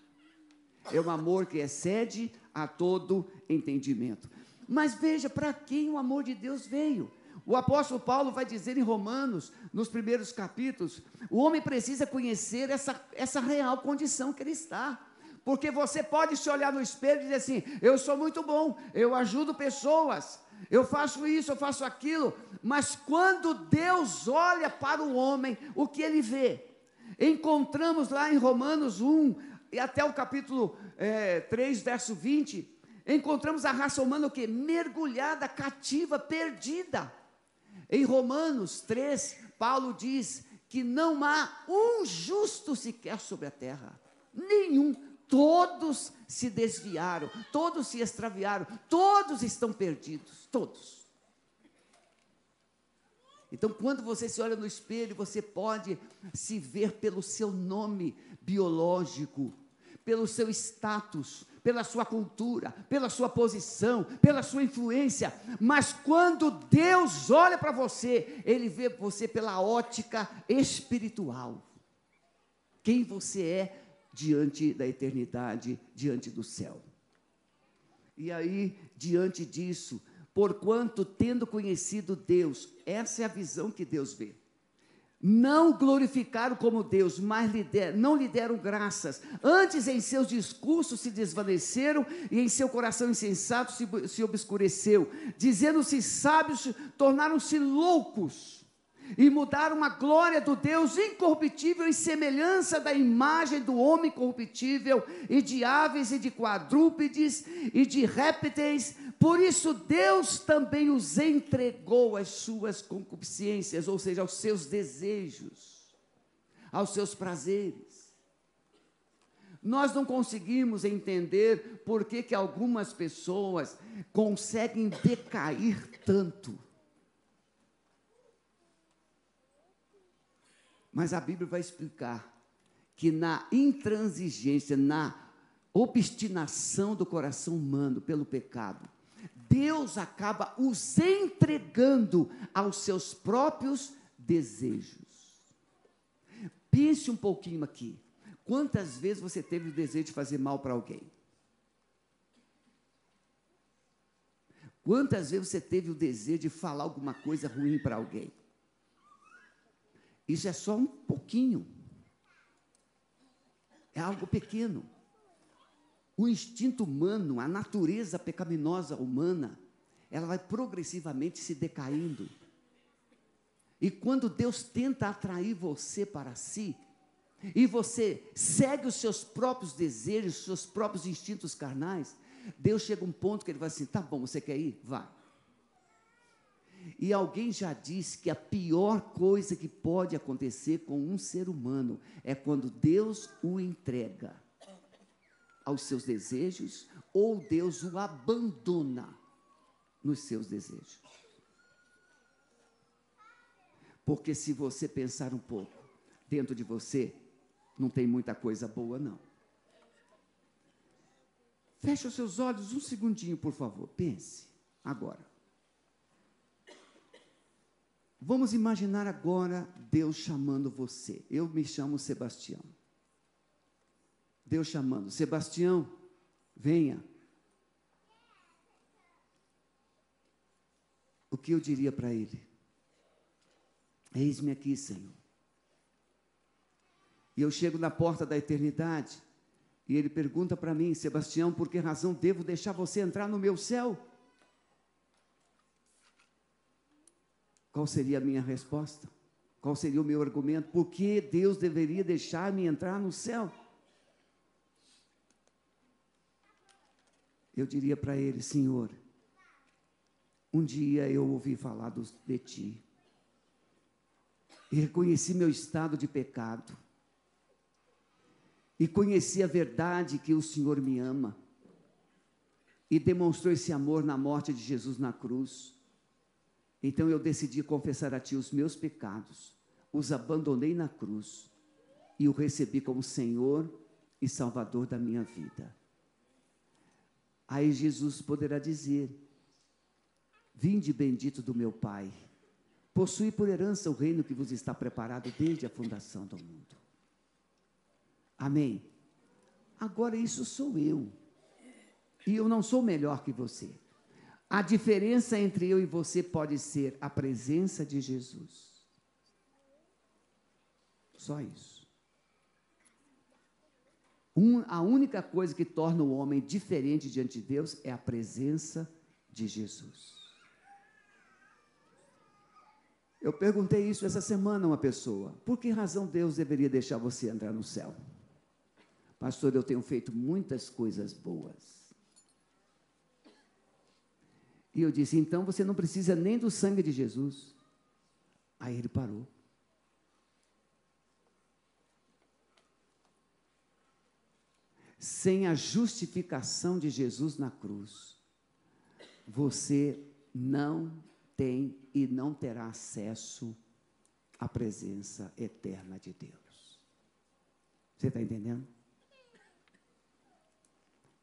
É 0.93 1.01
um 1.01 1.11
amor 1.11 1.47
que 1.47 1.59
excede 1.59 2.31
a 2.53 2.67
todo 2.67 3.31
entendimento. 3.49 4.29
Mas 4.69 4.95
veja 4.95 5.31
para 5.31 5.53
quem 5.53 5.89
o 5.89 5.97
amor 5.97 6.23
de 6.23 6.35
Deus 6.35 6.67
veio. 6.67 7.11
O 7.47 7.57
apóstolo 7.57 7.99
Paulo 7.99 8.31
vai 8.31 8.45
dizer 8.45 8.77
em 8.77 8.83
Romanos, 8.83 9.51
nos 9.73 9.89
primeiros 9.89 10.31
capítulos, 10.31 11.03
o 11.31 11.39
homem 11.39 11.63
precisa 11.63 12.07
conhecer 12.07 12.69
essa, 12.69 13.01
essa 13.15 13.41
real 13.41 13.79
condição 13.79 14.35
que 14.35 14.43
ele 14.43 14.51
está. 14.51 15.03
Porque 15.43 15.71
você 15.71 16.03
pode 16.03 16.37
se 16.37 16.51
olhar 16.51 16.71
no 16.71 16.83
espelho 16.83 17.21
e 17.21 17.23
dizer 17.23 17.37
assim: 17.37 17.63
eu 17.81 17.97
sou 17.97 18.19
muito 18.19 18.43
bom, 18.43 18.77
eu 18.93 19.15
ajudo 19.15 19.55
pessoas, 19.55 20.39
eu 20.71 20.85
faço 20.85 21.27
isso, 21.27 21.51
eu 21.51 21.57
faço 21.57 21.87
aquilo. 21.87 22.37
Mas 22.63 22.95
quando 22.95 23.55
Deus 23.55 24.29
olha 24.29 24.69
para 24.69 25.03
o 25.03 25.15
homem, 25.15 25.57
o 25.75 25.89
que 25.89 26.03
ele 26.03 26.21
vê? 26.21 26.67
Encontramos 27.19 28.11
lá 28.11 28.31
em 28.31 28.37
Romanos 28.37 29.01
1, 29.01 29.37
e 29.73 29.79
até 29.79 30.05
o 30.05 30.13
capítulo 30.13 30.77
é, 30.99 31.41
3, 31.41 31.81
verso 31.81 32.15
20, 32.15 32.78
encontramos 33.17 33.65
a 33.65 33.73
raça 33.73 34.03
humana 34.03 34.27
o 34.27 34.31
que? 34.31 34.47
Mergulhada, 34.47 35.49
cativa, 35.49 36.19
perdida. 36.19 37.13
Em 37.89 38.05
Romanos 38.05 38.81
3, 38.83 39.37
Paulo 39.59 39.95
diz 39.95 40.45
que 40.69 40.85
não 40.85 41.25
há 41.25 41.65
um 41.67 42.05
justo 42.05 42.77
sequer 42.77 43.19
sobre 43.19 43.47
a 43.47 43.51
terra, 43.51 43.99
nenhum. 44.33 44.95
Todos 45.27 46.13
se 46.27 46.49
desviaram, 46.49 47.31
todos 47.53 47.89
se 47.89 48.01
extraviaram, 48.01 48.67
todos 48.89 49.43
estão 49.43 49.73
perdidos, 49.73 50.49
todos. 50.51 51.07
Então, 53.51 53.71
quando 53.71 54.03
você 54.03 54.29
se 54.29 54.41
olha 54.41 54.57
no 54.57 54.67
espelho, 54.67 55.15
você 55.15 55.41
pode 55.41 55.99
se 56.35 56.59
ver 56.59 56.93
pelo 56.93 57.23
seu 57.23 57.51
nome 57.51 58.17
biológico, 58.41 59.53
pelo 60.05 60.27
seu 60.27 60.49
status, 60.51 61.45
pela 61.69 61.85
sua 61.85 62.07
cultura, 62.07 62.71
pela 62.89 63.11
sua 63.11 63.29
posição, 63.29 64.03
pela 64.23 64.43
sua 64.43 64.63
influência, 64.63 65.31
mas 65.61 65.93
quando 65.93 66.51
Deus 66.51 67.31
olha 67.31 67.59
para 67.59 67.73
você, 67.73 68.41
Ele 68.43 68.71
vê 68.71 68.89
você 68.89 69.29
pela 69.29 69.61
ótica 69.61 70.27
espiritual. 70.49 71.63
Quem 72.83 73.05
você 73.05 73.43
é 73.43 73.83
diante 74.15 74.73
da 74.73 74.87
eternidade, 74.87 75.79
diante 75.95 76.31
do 76.31 76.43
céu. 76.43 76.81
E 78.17 78.33
aí, 78.33 78.75
diante 78.97 79.45
disso, 79.45 80.01
porquanto 80.33 81.05
tendo 81.05 81.47
conhecido 81.47 82.17
Deus, 82.17 82.71
essa 82.87 83.21
é 83.21 83.25
a 83.27 83.29
visão 83.29 83.71
que 83.71 83.85
Deus 83.85 84.15
vê 84.15 84.35
não 85.21 85.73
glorificaram 85.73 86.55
como 86.55 86.85
Deus, 86.85 87.19
mas 87.19 87.51
lhe 87.53 87.65
der, 87.65 87.97
não 87.97 88.17
lhe 88.17 88.29
deram 88.29 88.57
graças. 88.57 89.21
Antes, 89.43 89.89
em 89.89 90.01
seus 90.01 90.29
discursos 90.29 91.01
se 91.01 91.11
desvaneceram 91.11 92.07
e 92.31 92.39
em 92.39 92.49
seu 92.49 92.69
coração 92.69 93.11
insensato 93.11 93.73
se, 93.73 93.89
se 94.09 94.23
obscureceu. 94.23 95.11
Dizendo-se 95.37 96.01
sábios, 96.03 96.69
tornaram-se 96.97 97.59
loucos 97.59 98.58
e 99.17 99.31
mudaram 99.31 99.83
a 99.83 99.89
glória 99.89 100.41
do 100.41 100.55
Deus 100.55 100.99
incorruptível 100.99 101.87
em 101.87 101.93
semelhança 101.93 102.79
da 102.81 102.93
imagem 102.93 103.61
do 103.61 103.77
homem 103.77 104.11
corruptível 104.11 105.03
e 105.29 105.41
de 105.41 105.65
aves 105.65 106.13
e 106.13 106.19
de 106.19 106.31
quadrúpedes 106.31 107.45
e 107.73 107.87
de 107.87 108.05
répteis 108.05 108.97
por 109.19 109.41
isso, 109.41 109.75
Deus 109.75 110.39
também 110.39 110.91
os 110.91 111.19
entregou 111.19 112.17
às 112.17 112.29
suas 112.29 112.81
concupiscências, 112.81 113.89
ou 113.89 113.99
seja, 113.99 114.23
aos 114.23 114.35
seus 114.35 114.67
desejos, 114.67 115.93
aos 116.71 116.91
seus 116.95 117.17
prazeres. 117.17 118.15
Nós 119.61 119.93
não 119.93 120.05
conseguimos 120.05 120.85
entender 120.85 121.83
por 121.85 122.05
que, 122.05 122.23
que 122.23 122.35
algumas 122.35 122.93
pessoas 122.93 123.77
conseguem 124.13 124.89
decair 124.89 126.01
tanto. 126.07 126.57
Mas 130.93 131.13
a 131.13 131.21
Bíblia 131.21 131.47
vai 131.47 131.61
explicar 131.61 132.35
que 132.97 133.11
na 133.11 133.47
intransigência, 133.53 134.77
na 134.77 135.31
obstinação 135.73 136.95
do 136.95 137.07
coração 137.07 137.57
humano 137.57 138.01
pelo 138.01 138.25
pecado, 138.25 138.89
Deus 139.35 139.97
acaba 139.97 140.55
os 140.59 140.99
entregando 140.99 142.31
aos 142.53 142.79
seus 142.79 143.15
próprios 143.15 143.93
desejos. 144.19 144.99
Pense 146.71 147.11
um 147.11 147.17
pouquinho 147.17 147.65
aqui. 147.65 147.99
Quantas 148.45 148.97
vezes 148.97 149.23
você 149.23 149.43
teve 149.43 149.69
o 149.69 149.73
desejo 149.73 150.07
de 150.07 150.13
fazer 150.13 150.39
mal 150.39 150.59
para 150.59 150.73
alguém? 150.73 151.03
Quantas 154.83 155.31
vezes 155.31 155.49
você 155.49 155.61
teve 155.61 155.91
o 155.91 155.95
desejo 155.95 156.39
de 156.39 156.49
falar 156.49 156.85
alguma 156.85 157.13
coisa 157.13 157.47
ruim 157.47 157.79
para 157.79 157.97
alguém? 157.97 158.33
Isso 160.29 160.47
é 160.47 160.53
só 160.53 160.77
um 160.77 160.87
pouquinho. 160.87 161.67
É 163.95 164.01
algo 164.01 164.27
pequeno 164.27 164.89
o 166.19 166.27
instinto 166.27 166.83
humano, 166.83 167.39
a 167.39 167.47
natureza 167.47 168.19
pecaminosa 168.19 168.97
humana, 168.97 169.57
ela 170.11 170.27
vai 170.27 170.39
progressivamente 170.39 171.39
se 171.39 171.55
decaindo. 171.55 172.29
E 173.81 173.89
quando 173.89 174.29
Deus 174.29 174.65
tenta 174.65 175.09
atrair 175.09 175.55
você 175.55 176.05
para 176.05 176.35
si, 176.35 176.75
e 177.55 177.67
você 177.69 178.29
segue 178.35 178.89
os 178.89 178.97
seus 178.97 179.23
próprios 179.23 179.73
desejos, 179.73 180.39
os 180.39 180.45
seus 180.45 180.67
próprios 180.67 181.07
instintos 181.07 181.55
carnais, 181.55 182.17
Deus 182.59 182.83
chega 182.83 183.05
a 183.05 183.09
um 183.09 183.13
ponto 183.13 183.45
que 183.45 183.53
ele 183.53 183.61
vai 183.61 183.69
assim: 183.69 183.87
tá 183.87 184.03
bom, 184.03 184.19
você 184.19 184.41
quer 184.41 184.57
ir? 184.57 184.81
Vai. 184.83 185.09
E 186.99 187.13
alguém 187.13 187.51
já 187.51 187.73
disse 187.73 188.19
que 188.19 188.31
a 188.31 188.37
pior 188.37 189.01
coisa 189.13 189.57
que 189.57 189.69
pode 189.69 190.15
acontecer 190.15 190.79
com 190.85 191.01
um 191.09 191.19
ser 191.19 191.49
humano 191.49 192.01
é 192.23 192.35
quando 192.35 192.71
Deus 192.71 193.29
o 193.43 193.59
entrega 193.59 194.41
aos 195.65 195.83
seus 195.83 196.05
desejos 196.05 196.89
ou 197.13 197.41
Deus 197.49 197.83
o 197.83 197.99
abandona 197.99 199.19
nos 200.03 200.21
seus 200.21 200.47
desejos. 200.47 201.01
Porque 204.05 204.35
se 204.35 204.53
você 204.53 204.89
pensar 204.89 205.35
um 205.35 205.39
pouco 205.39 205.77
dentro 206.29 206.55
de 206.55 206.65
você, 206.65 207.15
não 207.79 207.91
tem 207.91 208.07
muita 208.07 208.35
coisa 208.35 208.67
boa, 208.67 208.99
não. 208.99 209.19
Feche 211.81 212.09
os 212.09 212.15
seus 212.15 212.39
olhos 212.39 212.73
um 212.73 212.81
segundinho, 212.81 213.37
por 213.37 213.53
favor. 213.53 213.87
Pense 213.89 214.49
agora. 214.83 215.25
Vamos 218.21 218.53
imaginar 218.53 219.07
agora 219.07 219.69
Deus 219.91 220.17
chamando 220.17 220.71
você. 220.71 221.25
Eu 221.31 221.49
me 221.49 221.65
chamo 221.65 221.99
Sebastião. 221.99 222.63
Deus 224.45 224.67
chamando: 224.67 225.11
Sebastião, 225.11 225.89
venha. 226.57 227.03
O 231.31 231.37
que 231.37 231.53
eu 231.53 231.61
diria 231.61 231.93
para 231.93 232.13
ele? 232.13 232.41
Eis-me 234.15 234.51
aqui, 234.51 234.77
Senhor. 234.77 235.13
E 237.37 237.43
eu 237.43 237.51
chego 237.51 237.79
na 237.79 237.91
porta 237.91 238.27
da 238.27 238.37
eternidade 238.37 239.23
e 239.89 239.97
ele 239.97 240.09
pergunta 240.09 240.57
para 240.57 240.75
mim, 240.75 240.93
Sebastião, 240.93 241.53
por 241.53 241.69
que 241.69 241.79
razão 241.79 242.13
devo 242.13 242.43
deixar 242.43 242.73
você 242.73 243.01
entrar 243.01 243.29
no 243.29 243.39
meu 243.39 243.57
céu? 243.57 243.97
Qual 247.79 247.87
seria 247.87 248.19
a 248.19 248.21
minha 248.21 248.43
resposta? 248.43 249.09
Qual 249.61 249.77
seria 249.77 250.01
o 250.01 250.05
meu 250.05 250.21
argumento? 250.21 250.69
Por 250.73 250.87
que 250.87 251.21
Deus 251.21 251.57
deveria 251.57 252.03
deixar-me 252.03 252.67
entrar 252.67 252.99
no 252.99 253.13
céu? 253.13 253.53
Eu 257.57 257.65
diria 257.67 257.97
para 257.97 258.17
ele, 258.17 258.43
Senhor, 258.43 258.91
um 260.53 260.65
dia 260.65 261.09
eu 261.09 261.25
ouvi 261.25 261.55
falar 261.55 261.95
de 262.27 262.39
ti 262.41 262.85
e 264.73 264.81
reconheci 264.81 265.33
meu 265.33 265.49
estado 265.49 265.97
de 265.97 266.09
pecado 266.09 266.77
e 268.77 268.89
conheci 268.89 269.41
a 269.41 269.47
verdade 269.47 270.19
que 270.19 270.35
o 270.35 270.43
Senhor 270.43 270.81
me 270.81 270.99
ama 270.99 271.39
e 272.91 272.99
demonstrou 272.99 273.53
esse 273.53 273.73
amor 273.73 274.03
na 274.03 274.19
morte 274.19 274.53
de 274.53 274.61
Jesus 274.61 274.99
na 274.99 275.13
cruz. 275.13 275.78
Então 276.83 277.09
eu 277.09 277.19
decidi 277.19 277.63
confessar 277.63 278.15
a 278.15 278.21
Ti 278.21 278.37
os 278.37 278.53
meus 278.53 278.77
pecados, 278.77 279.57
os 279.93 280.13
abandonei 280.13 280.75
na 280.75 280.89
cruz 280.89 281.51
e 282.19 282.29
o 282.29 282.33
recebi 282.33 282.81
como 282.81 283.03
Senhor 283.03 283.73
e 284.21 284.29
Salvador 284.29 284.87
da 284.87 284.99
minha 284.99 285.23
vida. 285.23 285.75
Aí 287.47 287.73
Jesus 287.73 288.21
poderá 288.21 288.59
dizer: 288.59 289.11
Vinde 290.55 290.93
bendito 290.93 291.41
do 291.41 291.55
meu 291.55 291.73
Pai, 291.73 292.13
possui 292.93 293.33
por 293.33 293.49
herança 293.49 293.91
o 293.91 293.95
reino 293.95 294.23
que 294.23 294.35
vos 294.35 294.53
está 294.53 294.75
preparado 294.75 295.33
desde 295.39 295.67
a 295.67 295.71
fundação 295.71 296.27
do 296.27 296.37
mundo. 296.37 296.77
Amém? 298.37 298.85
Agora, 299.81 300.17
isso 300.17 300.45
sou 300.45 300.77
eu. 300.79 301.13
E 302.27 302.37
eu 302.37 302.49
não 302.49 302.63
sou 302.63 302.83
melhor 302.83 303.25
que 303.25 303.33
você. 303.33 303.71
A 304.51 304.63
diferença 304.63 305.39
entre 305.39 305.69
eu 305.69 305.79
e 305.79 305.85
você 305.85 306.23
pode 306.23 306.59
ser 306.59 306.97
a 307.01 307.11
presença 307.11 307.85
de 307.85 308.01
Jesus. 308.01 308.83
Só 311.15 311.41
isso. 311.41 311.87
Um, 314.35 314.65
a 314.69 314.81
única 314.81 315.21
coisa 315.23 315.55
que 315.55 315.65
torna 315.65 316.03
o 316.03 316.13
homem 316.13 316.41
diferente 316.41 317.11
diante 317.11 317.41
de 317.41 317.47
Deus 317.47 317.77
é 317.85 317.91
a 317.91 317.99
presença 317.99 318.89
de 319.31 319.47
Jesus. 319.47 320.17
Eu 323.21 323.33
perguntei 323.33 323.89
isso 323.89 324.07
essa 324.07 324.21
semana 324.21 324.65
a 324.65 324.69
uma 324.69 324.79
pessoa: 324.79 325.33
por 325.45 325.59
que 325.59 325.71
razão 325.71 326.07
Deus 326.07 326.37
deveria 326.37 326.71
deixar 326.71 326.99
você 326.99 327.29
entrar 327.29 327.53
no 327.53 327.65
céu? 327.65 327.95
Pastor, 329.19 329.55
eu 329.55 329.63
tenho 329.63 329.83
feito 329.83 330.13
muitas 330.13 330.71
coisas 330.71 331.13
boas. 331.13 331.78
E 334.75 334.83
eu 334.83 334.91
disse: 334.91 335.17
então 335.17 335.45
você 335.45 335.65
não 335.65 335.75
precisa 335.75 336.15
nem 336.15 336.39
do 336.39 336.51
sangue 336.51 336.83
de 336.83 336.93
Jesus. 336.93 337.55
Aí 338.59 338.77
ele 338.77 338.89
parou. 338.89 339.27
Sem 344.99 345.47
a 345.47 345.55
justificação 345.55 346.79
de 346.79 346.91
Jesus 346.91 347.39
na 347.39 347.51
cruz, 347.51 348.19
você 349.27 350.05
não 350.35 350.93
tem 351.37 351.79
e 351.95 352.07
não 352.07 352.35
terá 352.35 352.67
acesso 352.67 353.57
à 354.39 354.49
presença 354.49 355.33
eterna 355.37 356.01
de 356.01 356.13
Deus. 356.13 356.81
Você 357.97 358.09
está 358.09 358.21
entendendo? 358.21 358.67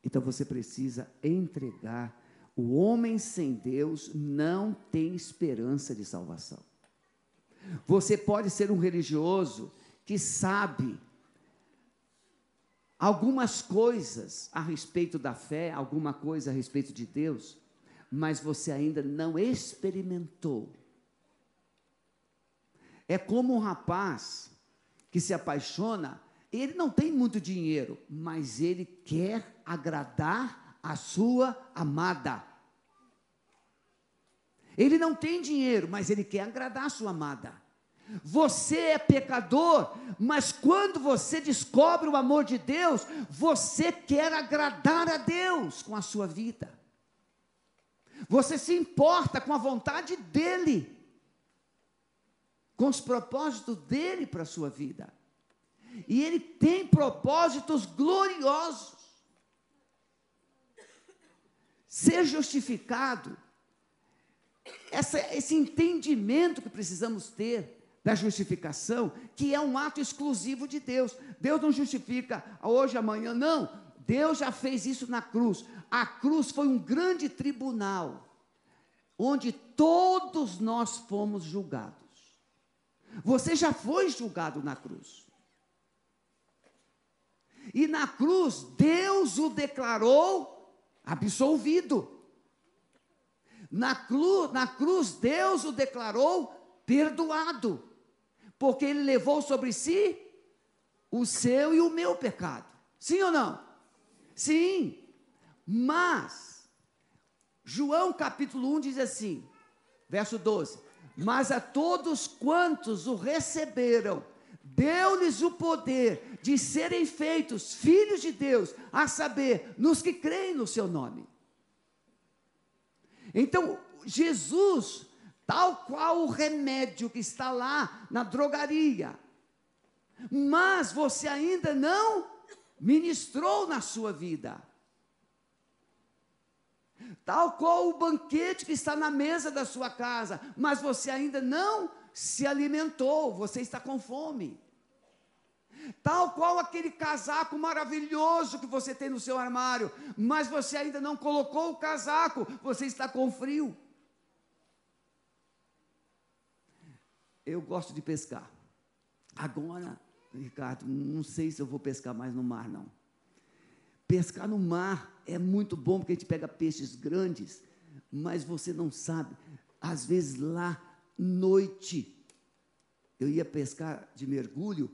Então 0.03 0.21
você 0.21 0.45
precisa 0.45 1.11
entregar. 1.23 2.21
O 2.55 2.75
homem 2.75 3.17
sem 3.17 3.53
Deus 3.53 4.11
não 4.13 4.73
tem 4.73 5.13
esperança 5.15 5.93
de 5.93 6.05
salvação. 6.05 6.59
Você 7.85 8.17
pode 8.17 8.49
ser 8.49 8.71
um 8.71 8.79
religioso 8.79 9.73
que 10.05 10.17
sabe 10.17 10.99
algumas 12.97 13.61
coisas 13.61 14.49
a 14.53 14.61
respeito 14.61 15.19
da 15.19 15.33
fé, 15.33 15.71
alguma 15.71 16.13
coisa 16.13 16.51
a 16.51 16.53
respeito 16.53 16.93
de 16.93 17.05
Deus, 17.05 17.57
mas 18.09 18.39
você 18.39 18.71
ainda 18.71 19.01
não 19.01 19.37
experimentou. 19.37 20.71
É 23.07 23.17
como 23.17 23.53
um 23.55 23.59
rapaz 23.59 24.51
que 25.11 25.19
se 25.19 25.33
apaixona 25.33 26.21
ele 26.61 26.73
não 26.73 26.89
tem 26.89 27.11
muito 27.11 27.39
dinheiro, 27.39 27.97
mas 28.09 28.61
ele 28.61 28.85
quer 28.85 29.61
agradar 29.65 30.64
a 30.85 30.95
sua 30.95 31.57
amada. 31.73 32.43
Ele 34.77 34.99
não 34.99 35.15
tem 35.15 35.41
dinheiro, 35.41 35.87
mas 35.89 36.11
ele 36.11 36.23
quer 36.23 36.41
agradar 36.41 36.85
a 36.85 36.89
sua 36.89 37.09
amada. 37.09 37.53
Você 38.23 38.77
é 38.77 38.97
pecador, 38.99 39.97
mas 40.19 40.51
quando 40.51 40.99
você 40.99 41.41
descobre 41.41 42.07
o 42.07 42.15
amor 42.15 42.43
de 42.43 42.59
Deus, 42.59 43.01
você 43.29 43.91
quer 43.91 44.31
agradar 44.31 45.09
a 45.09 45.17
Deus 45.17 45.81
com 45.81 45.95
a 45.95 46.03
sua 46.03 46.27
vida. 46.27 46.71
Você 48.29 48.57
se 48.59 48.75
importa 48.75 49.41
com 49.41 49.53
a 49.53 49.57
vontade 49.57 50.15
dEle, 50.15 50.95
com 52.77 52.87
os 52.87 53.01
propósitos 53.01 53.75
dEle 53.87 54.27
para 54.27 54.43
a 54.43 54.45
sua 54.45 54.69
vida. 54.69 55.11
E 56.07 56.23
Ele 56.23 56.39
tem 56.39 56.85
propósitos 56.85 57.87
gloriosos. 57.87 59.04
Ser 61.95 62.25
justificado, 62.25 63.37
essa, 64.91 65.17
esse 65.33 65.55
entendimento 65.55 66.61
que 66.61 66.69
precisamos 66.69 67.29
ter 67.29 67.89
da 68.03 68.13
justificação, 68.13 69.13
que 69.33 69.55
é 69.55 69.61
um 69.61 69.77
ato 69.77 70.01
exclusivo 70.01 70.67
de 70.67 70.81
Deus. 70.81 71.15
Deus 71.39 71.61
não 71.61 71.71
justifica 71.71 72.43
hoje, 72.61 72.97
amanhã, 72.97 73.33
não. 73.33 73.81
Deus 73.99 74.39
já 74.39 74.51
fez 74.51 74.85
isso 74.85 75.09
na 75.09 75.21
cruz. 75.21 75.63
A 75.89 76.05
cruz 76.05 76.51
foi 76.51 76.67
um 76.67 76.77
grande 76.77 77.29
tribunal, 77.29 78.27
onde 79.17 79.53
todos 79.53 80.59
nós 80.59 80.97
fomos 80.97 81.45
julgados. 81.45 81.95
Você 83.23 83.55
já 83.55 83.71
foi 83.71 84.09
julgado 84.09 84.61
na 84.61 84.75
cruz. 84.75 85.25
E 87.73 87.87
na 87.87 88.05
cruz, 88.05 88.65
Deus 88.77 89.37
o 89.37 89.49
declarou 89.49 90.54
absolvido. 91.05 92.11
Na 93.69 93.93
cruz, 93.93 94.51
na 94.51 94.65
cruz, 94.65 95.13
Deus 95.13 95.63
o 95.63 95.71
declarou 95.71 96.53
perdoado, 96.85 97.83
porque 98.57 98.85
ele 98.85 99.03
levou 99.03 99.41
sobre 99.41 99.73
si 99.73 100.17
o 101.11 101.25
seu 101.25 101.73
e 101.73 101.81
o 101.81 101.89
meu 101.89 102.15
pecado. 102.15 102.65
Sim 102.99 103.21
ou 103.23 103.31
não? 103.31 103.63
Sim. 104.33 104.97
Mas, 105.65 106.69
João 107.63 108.13
capítulo 108.13 108.75
1 108.75 108.79
diz 108.81 108.97
assim, 108.97 109.47
verso 110.07 110.37
12: 110.37 110.79
Mas 111.17 111.51
a 111.51 111.59
todos 111.59 112.27
quantos 112.27 113.07
o 113.07 113.15
receberam, 113.15 114.23
deu-lhes 114.63 115.41
o 115.41 115.51
poder 115.51 116.34
de 116.45 116.59
serem 116.59 117.07
feitos 117.07 117.73
filhos 117.73 118.21
de 118.21 118.31
Deus, 118.31 118.75
a 118.91 119.07
saber, 119.07 119.73
nos 119.79 120.03
que 120.03 120.13
creem 120.13 120.53
no 120.53 120.67
seu 120.67 120.87
nome. 120.87 121.27
Então, 123.33 123.79
Jesus, 124.05 125.07
tal 125.47 125.77
qual 125.87 126.21
o 126.21 126.29
remédio 126.29 127.09
que 127.09 127.17
está 127.17 127.51
lá 127.51 128.07
na 128.11 128.23
drogaria, 128.23 129.19
mas 130.29 130.91
você 130.91 131.27
ainda 131.27 131.73
não 131.73 132.29
ministrou 132.79 133.65
na 133.65 133.81
sua 133.81 134.13
vida. 134.13 134.61
Tal 137.25 137.53
qual 137.53 137.89
o 137.89 137.97
banquete 137.97 138.67
que 138.67 138.73
está 138.73 138.95
na 138.95 139.09
mesa 139.09 139.49
da 139.49 139.65
sua 139.65 139.89
casa, 139.89 140.39
mas 140.55 140.79
você 140.79 141.09
ainda 141.09 141.41
não 141.41 141.89
se 142.13 142.45
alimentou, 142.45 143.33
você 143.33 143.61
está 143.61 143.79
com 143.79 143.97
fome. 143.97 144.63
Tal 146.01 146.31
qual 146.31 146.59
aquele 146.59 146.91
casaco 146.91 147.57
maravilhoso 147.57 148.59
que 148.59 148.65
você 148.67 148.93
tem 148.93 149.09
no 149.09 149.19
seu 149.19 149.37
armário, 149.37 149.91
mas 150.17 150.47
você 150.47 150.77
ainda 150.77 151.01
não 151.01 151.15
colocou 151.15 151.71
o 151.71 151.77
casaco, 151.77 152.45
você 152.61 152.85
está 152.85 153.07
com 153.07 153.31
frio. 153.31 153.75
Eu 157.45 157.61
gosto 157.61 157.93
de 157.93 158.01
pescar. 158.01 158.49
Agora, 159.35 159.99
Ricardo, 160.33 160.85
não 160.85 161.23
sei 161.23 161.51
se 161.51 161.61
eu 161.61 161.65
vou 161.65 161.79
pescar 161.79 162.13
mais 162.13 162.33
no 162.33 162.43
mar, 162.43 162.67
não. 162.67 162.85
Pescar 164.07 164.47
no 164.47 164.57
mar 164.57 165.21
é 165.25 165.37
muito 165.37 165.75
bom 165.75 165.99
porque 165.99 166.13
a 166.13 166.15
gente 166.15 166.25
pega 166.25 166.47
peixes 166.47 166.95
grandes, 166.95 167.61
mas 168.11 168.43
você 168.43 168.71
não 168.71 168.91
sabe. 168.91 169.35
Às 169.79 170.05
vezes 170.05 170.35
lá, 170.35 170.81
noite, 171.17 172.15
eu 173.19 173.29
ia 173.29 173.45
pescar 173.45 174.07
de 174.15 174.27
mergulho, 174.27 174.89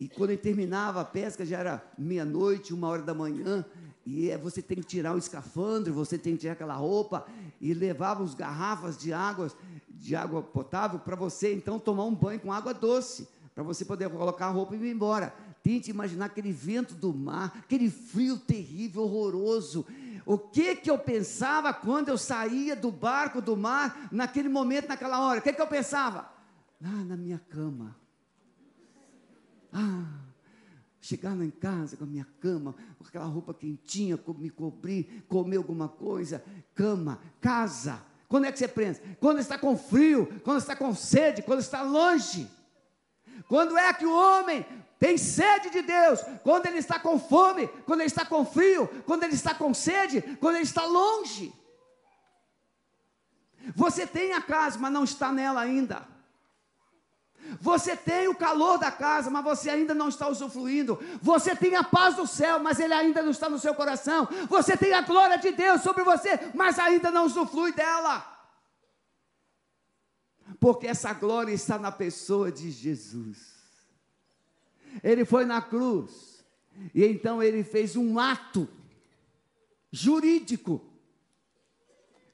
e 0.00 0.08
quando 0.08 0.30
eu 0.30 0.38
terminava 0.38 1.02
a 1.02 1.04
pesca, 1.04 1.44
já 1.44 1.58
era 1.58 1.84
meia-noite, 1.98 2.72
uma 2.72 2.88
hora 2.88 3.02
da 3.02 3.12
manhã, 3.12 3.62
e 4.06 4.30
é, 4.30 4.38
você 4.38 4.62
tem 4.62 4.78
que 4.78 4.84
tirar 4.84 5.14
o 5.14 5.18
escafandro, 5.18 5.92
você 5.92 6.16
tem 6.16 6.32
que 6.32 6.40
tirar 6.40 6.54
aquela 6.54 6.74
roupa, 6.74 7.26
e 7.60 7.74
levava 7.74 8.24
garrafas 8.34 8.96
de 8.96 9.12
água, 9.12 9.52
de 9.90 10.16
água 10.16 10.42
potável 10.42 10.98
para 10.98 11.14
você 11.14 11.52
então 11.52 11.78
tomar 11.78 12.04
um 12.04 12.14
banho 12.14 12.40
com 12.40 12.50
água 12.50 12.72
doce, 12.72 13.28
para 13.54 13.62
você 13.62 13.84
poder 13.84 14.08
colocar 14.08 14.46
a 14.46 14.50
roupa 14.50 14.74
e 14.74 14.78
ir 14.78 14.90
embora. 14.90 15.34
Tente 15.62 15.90
imaginar 15.90 16.26
aquele 16.26 16.50
vento 16.50 16.94
do 16.94 17.12
mar, 17.12 17.52
aquele 17.58 17.90
frio 17.90 18.38
terrível, 18.38 19.02
horroroso. 19.02 19.84
O 20.24 20.38
que 20.38 20.76
que 20.76 20.90
eu 20.90 20.98
pensava 20.98 21.74
quando 21.74 22.08
eu 22.08 22.16
saía 22.16 22.74
do 22.74 22.90
barco, 22.90 23.42
do 23.42 23.54
mar, 23.54 24.08
naquele 24.10 24.48
momento, 24.48 24.88
naquela 24.88 25.20
hora? 25.20 25.40
O 25.40 25.42
que 25.42 25.52
que 25.52 25.60
eu 25.60 25.66
pensava? 25.66 26.32
Ah, 26.82 27.04
na 27.04 27.16
minha 27.18 27.38
cama. 27.38 27.94
Ah, 29.72 30.20
chegar 31.10 31.36
lá 31.36 31.44
em 31.44 31.50
casa 31.50 31.96
com 31.96 32.04
a 32.04 32.06
minha 32.06 32.26
cama, 32.40 32.74
com 32.96 33.04
aquela 33.04 33.24
roupa 33.24 33.52
quentinha, 33.52 34.18
me 34.38 34.48
cobrir, 34.48 35.24
comer 35.28 35.56
alguma 35.56 35.88
coisa, 35.88 36.44
cama, 36.72 37.20
casa. 37.40 38.00
Quando 38.28 38.44
é 38.44 38.52
que 38.52 38.58
você 38.58 38.68
pensa? 38.68 39.02
Quando 39.18 39.40
está 39.40 39.58
com 39.58 39.76
frio, 39.76 40.40
quando 40.44 40.58
está 40.58 40.76
com 40.76 40.94
sede, 40.94 41.42
quando 41.42 41.58
está 41.58 41.82
longe. 41.82 42.48
Quando 43.48 43.76
é 43.76 43.92
que 43.92 44.06
o 44.06 44.14
homem 44.14 44.64
tem 45.00 45.18
sede 45.18 45.70
de 45.70 45.82
Deus? 45.82 46.20
Quando 46.44 46.66
ele 46.66 46.78
está 46.78 47.00
com 47.00 47.18
fome, 47.18 47.66
quando 47.84 48.00
ele 48.00 48.06
está 48.06 48.24
com 48.24 48.44
frio, 48.46 48.86
quando 49.04 49.24
ele 49.24 49.34
está 49.34 49.52
com 49.52 49.74
sede, 49.74 50.22
quando 50.38 50.56
ele 50.56 50.64
está 50.64 50.84
longe. 50.84 51.52
Você 53.74 54.06
tem 54.06 54.32
a 54.32 54.40
casa, 54.40 54.78
mas 54.78 54.92
não 54.92 55.02
está 55.02 55.32
nela 55.32 55.60
ainda. 55.60 56.06
Você 57.60 57.96
tem 57.96 58.28
o 58.28 58.34
calor 58.34 58.78
da 58.78 58.90
casa, 58.90 59.30
mas 59.30 59.44
você 59.44 59.70
ainda 59.70 59.94
não 59.94 60.08
está 60.08 60.28
usufruindo. 60.28 60.98
Você 61.20 61.54
tem 61.56 61.74
a 61.76 61.82
paz 61.82 62.16
do 62.16 62.26
céu, 62.26 62.58
mas 62.60 62.78
ele 62.78 62.94
ainda 62.94 63.22
não 63.22 63.30
está 63.30 63.48
no 63.48 63.58
seu 63.58 63.74
coração. 63.74 64.28
Você 64.48 64.76
tem 64.76 64.92
a 64.92 65.00
glória 65.00 65.38
de 65.38 65.50
Deus 65.50 65.82
sobre 65.82 66.04
você, 66.04 66.38
mas 66.54 66.78
ainda 66.78 67.10
não 67.10 67.26
usufrui 67.26 67.72
dela 67.72 68.30
porque 70.60 70.86
essa 70.86 71.12
glória 71.14 71.52
está 71.52 71.78
na 71.78 71.90
pessoa 71.90 72.52
de 72.52 72.70
Jesus. 72.70 73.58
Ele 75.02 75.24
foi 75.24 75.46
na 75.46 75.62
cruz, 75.62 76.44
e 76.94 77.04
então 77.04 77.42
ele 77.42 77.64
fez 77.64 77.96
um 77.96 78.18
ato 78.18 78.68
jurídico. 79.90 80.84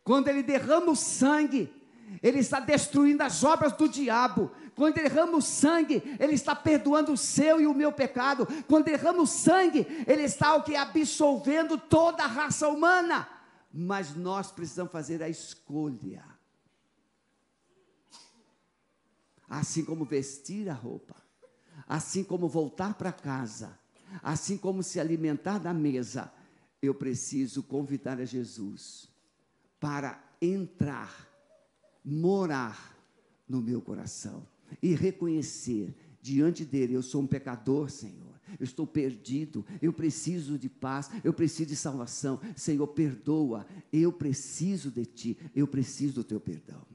Quando 0.02 0.28
ele 0.28 0.42
derrama 0.42 0.90
o 0.90 0.96
sangue, 0.96 1.72
ele 2.22 2.38
está 2.38 2.60
destruindo 2.60 3.22
as 3.22 3.42
obras 3.44 3.72
do 3.72 3.88
diabo. 3.88 4.50
Quando 4.74 4.94
derrama 4.94 5.38
o 5.38 5.42
sangue, 5.42 6.02
ele 6.18 6.34
está 6.34 6.54
perdoando 6.54 7.12
o 7.12 7.16
seu 7.16 7.60
e 7.60 7.66
o 7.66 7.74
meu 7.74 7.92
pecado. 7.92 8.46
Quando 8.68 8.86
derrama 8.86 9.22
o 9.22 9.26
sangue, 9.26 9.86
ele 10.06 10.22
está 10.22 10.54
o 10.54 10.62
que 10.62 10.76
absolvendo 10.76 11.78
toda 11.78 12.24
a 12.24 12.28
raça 12.28 12.68
humana. 12.68 13.28
Mas 13.72 14.14
nós 14.14 14.50
precisamos 14.50 14.92
fazer 14.92 15.22
a 15.22 15.28
escolha 15.28 16.36
assim 19.48 19.84
como 19.84 20.04
vestir 20.04 20.68
a 20.68 20.74
roupa, 20.74 21.16
assim 21.86 22.24
como 22.24 22.48
voltar 22.48 22.94
para 22.94 23.12
casa, 23.12 23.78
assim 24.22 24.56
como 24.56 24.82
se 24.82 24.98
alimentar 24.98 25.58
da 25.58 25.72
mesa, 25.72 26.32
eu 26.82 26.94
preciso 26.94 27.62
convidar 27.62 28.20
a 28.20 28.24
Jesus 28.24 29.08
para 29.80 30.22
entrar, 30.40 31.28
morar 32.06 32.96
no 33.48 33.60
meu 33.60 33.82
coração 33.82 34.46
e 34.80 34.94
reconhecer 34.94 35.94
diante 36.22 36.64
dele: 36.64 36.94
eu 36.94 37.02
sou 37.02 37.22
um 37.22 37.26
pecador, 37.26 37.90
Senhor. 37.90 38.24
Eu 38.60 38.64
estou 38.64 38.86
perdido, 38.86 39.66
eu 39.82 39.92
preciso 39.92 40.56
de 40.56 40.68
paz, 40.68 41.10
eu 41.24 41.32
preciso 41.32 41.68
de 41.70 41.76
salvação. 41.76 42.40
Senhor, 42.54 42.86
perdoa, 42.86 43.66
eu 43.92 44.12
preciso 44.12 44.88
de 44.88 45.04
ti, 45.04 45.36
eu 45.54 45.66
preciso 45.66 46.14
do 46.14 46.24
teu 46.24 46.38
perdão 46.38 46.86